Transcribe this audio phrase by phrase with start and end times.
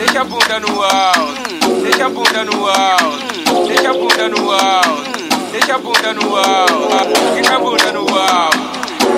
[0.00, 5.28] deixa a bunda no alto, deixa a bunda no alto, deixa a bunda no alto,
[5.52, 8.58] deixa a bunda no alto, fica a bunda no alto,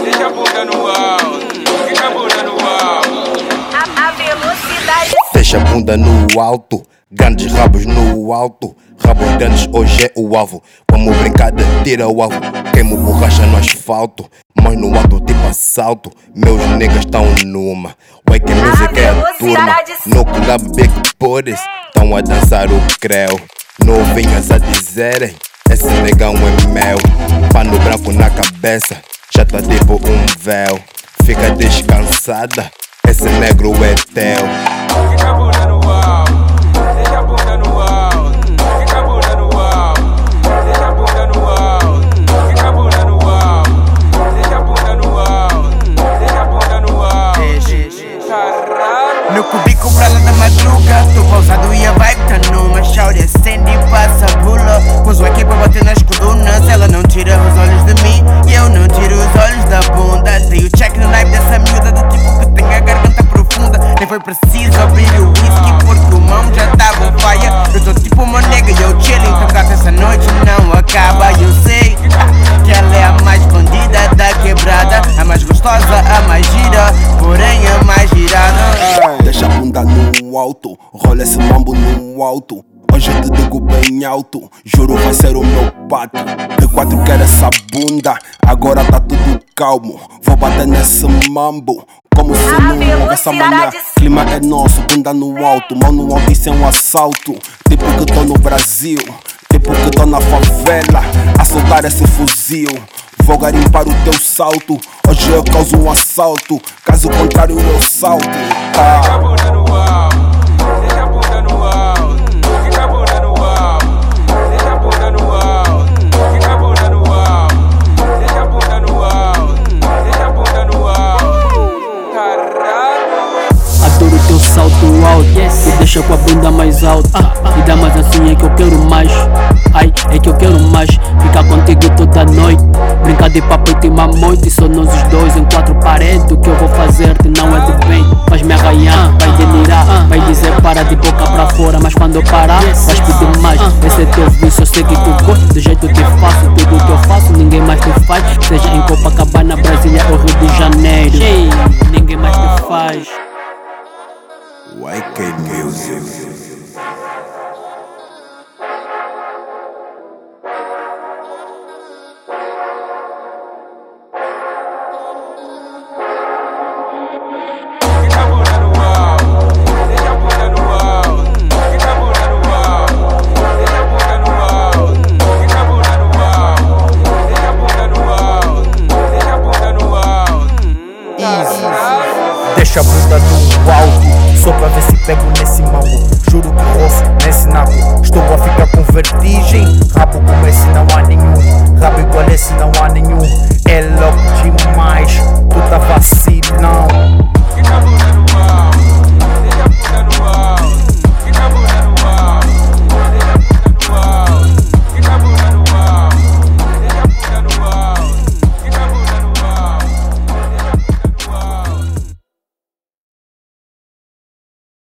[0.03, 1.47] deixa a bunda no alto,
[1.87, 3.33] fica a bunda no alto.
[3.73, 5.13] A, a velocidade.
[5.33, 6.83] Deixa a bunda no alto,
[7.13, 8.75] grandes rabos no alto.
[9.05, 10.63] Rabos grandes hoje é o alvo.
[10.91, 12.41] Vamos brincar de tira o alvo.
[12.73, 16.11] Queimo borracha no asfalto, mas no alto tipo assalto.
[16.35, 17.95] Meus niggas tão numa.
[18.29, 19.77] Wake music é a turma.
[20.07, 21.61] No club big bodies,
[21.95, 23.39] tão a dançar o creu.
[23.85, 25.35] Novinhas a dizerem,
[25.71, 26.99] esse negão é meu.
[27.53, 28.97] Pano branco na cabeça,
[29.35, 30.79] já tá tipo um véu.
[31.25, 32.71] Fica descansada,
[33.09, 35.62] esse negro é teu.
[81.13, 82.65] Rola esse mambo no alto.
[82.91, 86.19] Hoje eu te digo bem alto, juro vai ser o meu pato.
[86.59, 90.01] De quatro quero essa bunda, agora tá tudo calmo.
[90.23, 93.71] Vou bater nesse mambo, como se não houvesse amanhã.
[93.95, 97.35] Clima é nosso, bunda no alto, mão no alto, isso é um assalto.
[97.69, 98.99] Tipo que tô no Brasil,
[99.51, 101.03] tipo que tô na favela,
[101.39, 102.69] a soltar esse fuzil.
[103.25, 104.79] Vou garimpar o teu salto.
[105.09, 106.61] Hoje eu causo um assalto.
[106.85, 108.25] Caso contrário, eu salto.
[108.25, 109.32] Fica
[125.23, 127.19] salto alto Me deixa com a bunda mais alta.
[127.57, 129.11] Me dá mais assim é que eu quero mais.
[129.75, 130.89] Ai, é que eu quero mais.
[130.91, 132.63] Ficar contigo toda noite.
[133.03, 136.31] Brincar de papo e te mamoite Só nós os dois em quatro paredes.
[136.31, 138.05] O que eu vou fazer-te não é de bem.
[138.29, 141.79] Faz-me arranhar, vai delirar Vai dizer para de boca pra fora.
[141.81, 143.61] Mas quando eu parar, vais pedir mais.
[143.85, 145.47] Esse é teu vício, eu sei que tu gosta.
[145.47, 148.25] Do jeito que faço, tudo que eu faço Ninguém mais te faz.
[148.47, 151.52] Seja em Copacabana, Brasília ou Rio de Janeiro
[155.13, 156.33] YK Music.
[182.57, 184.12] Deixa a bunda no alto,
[184.43, 186.11] só pra ver se pego nesse mambo.
[186.29, 186.63] Juro que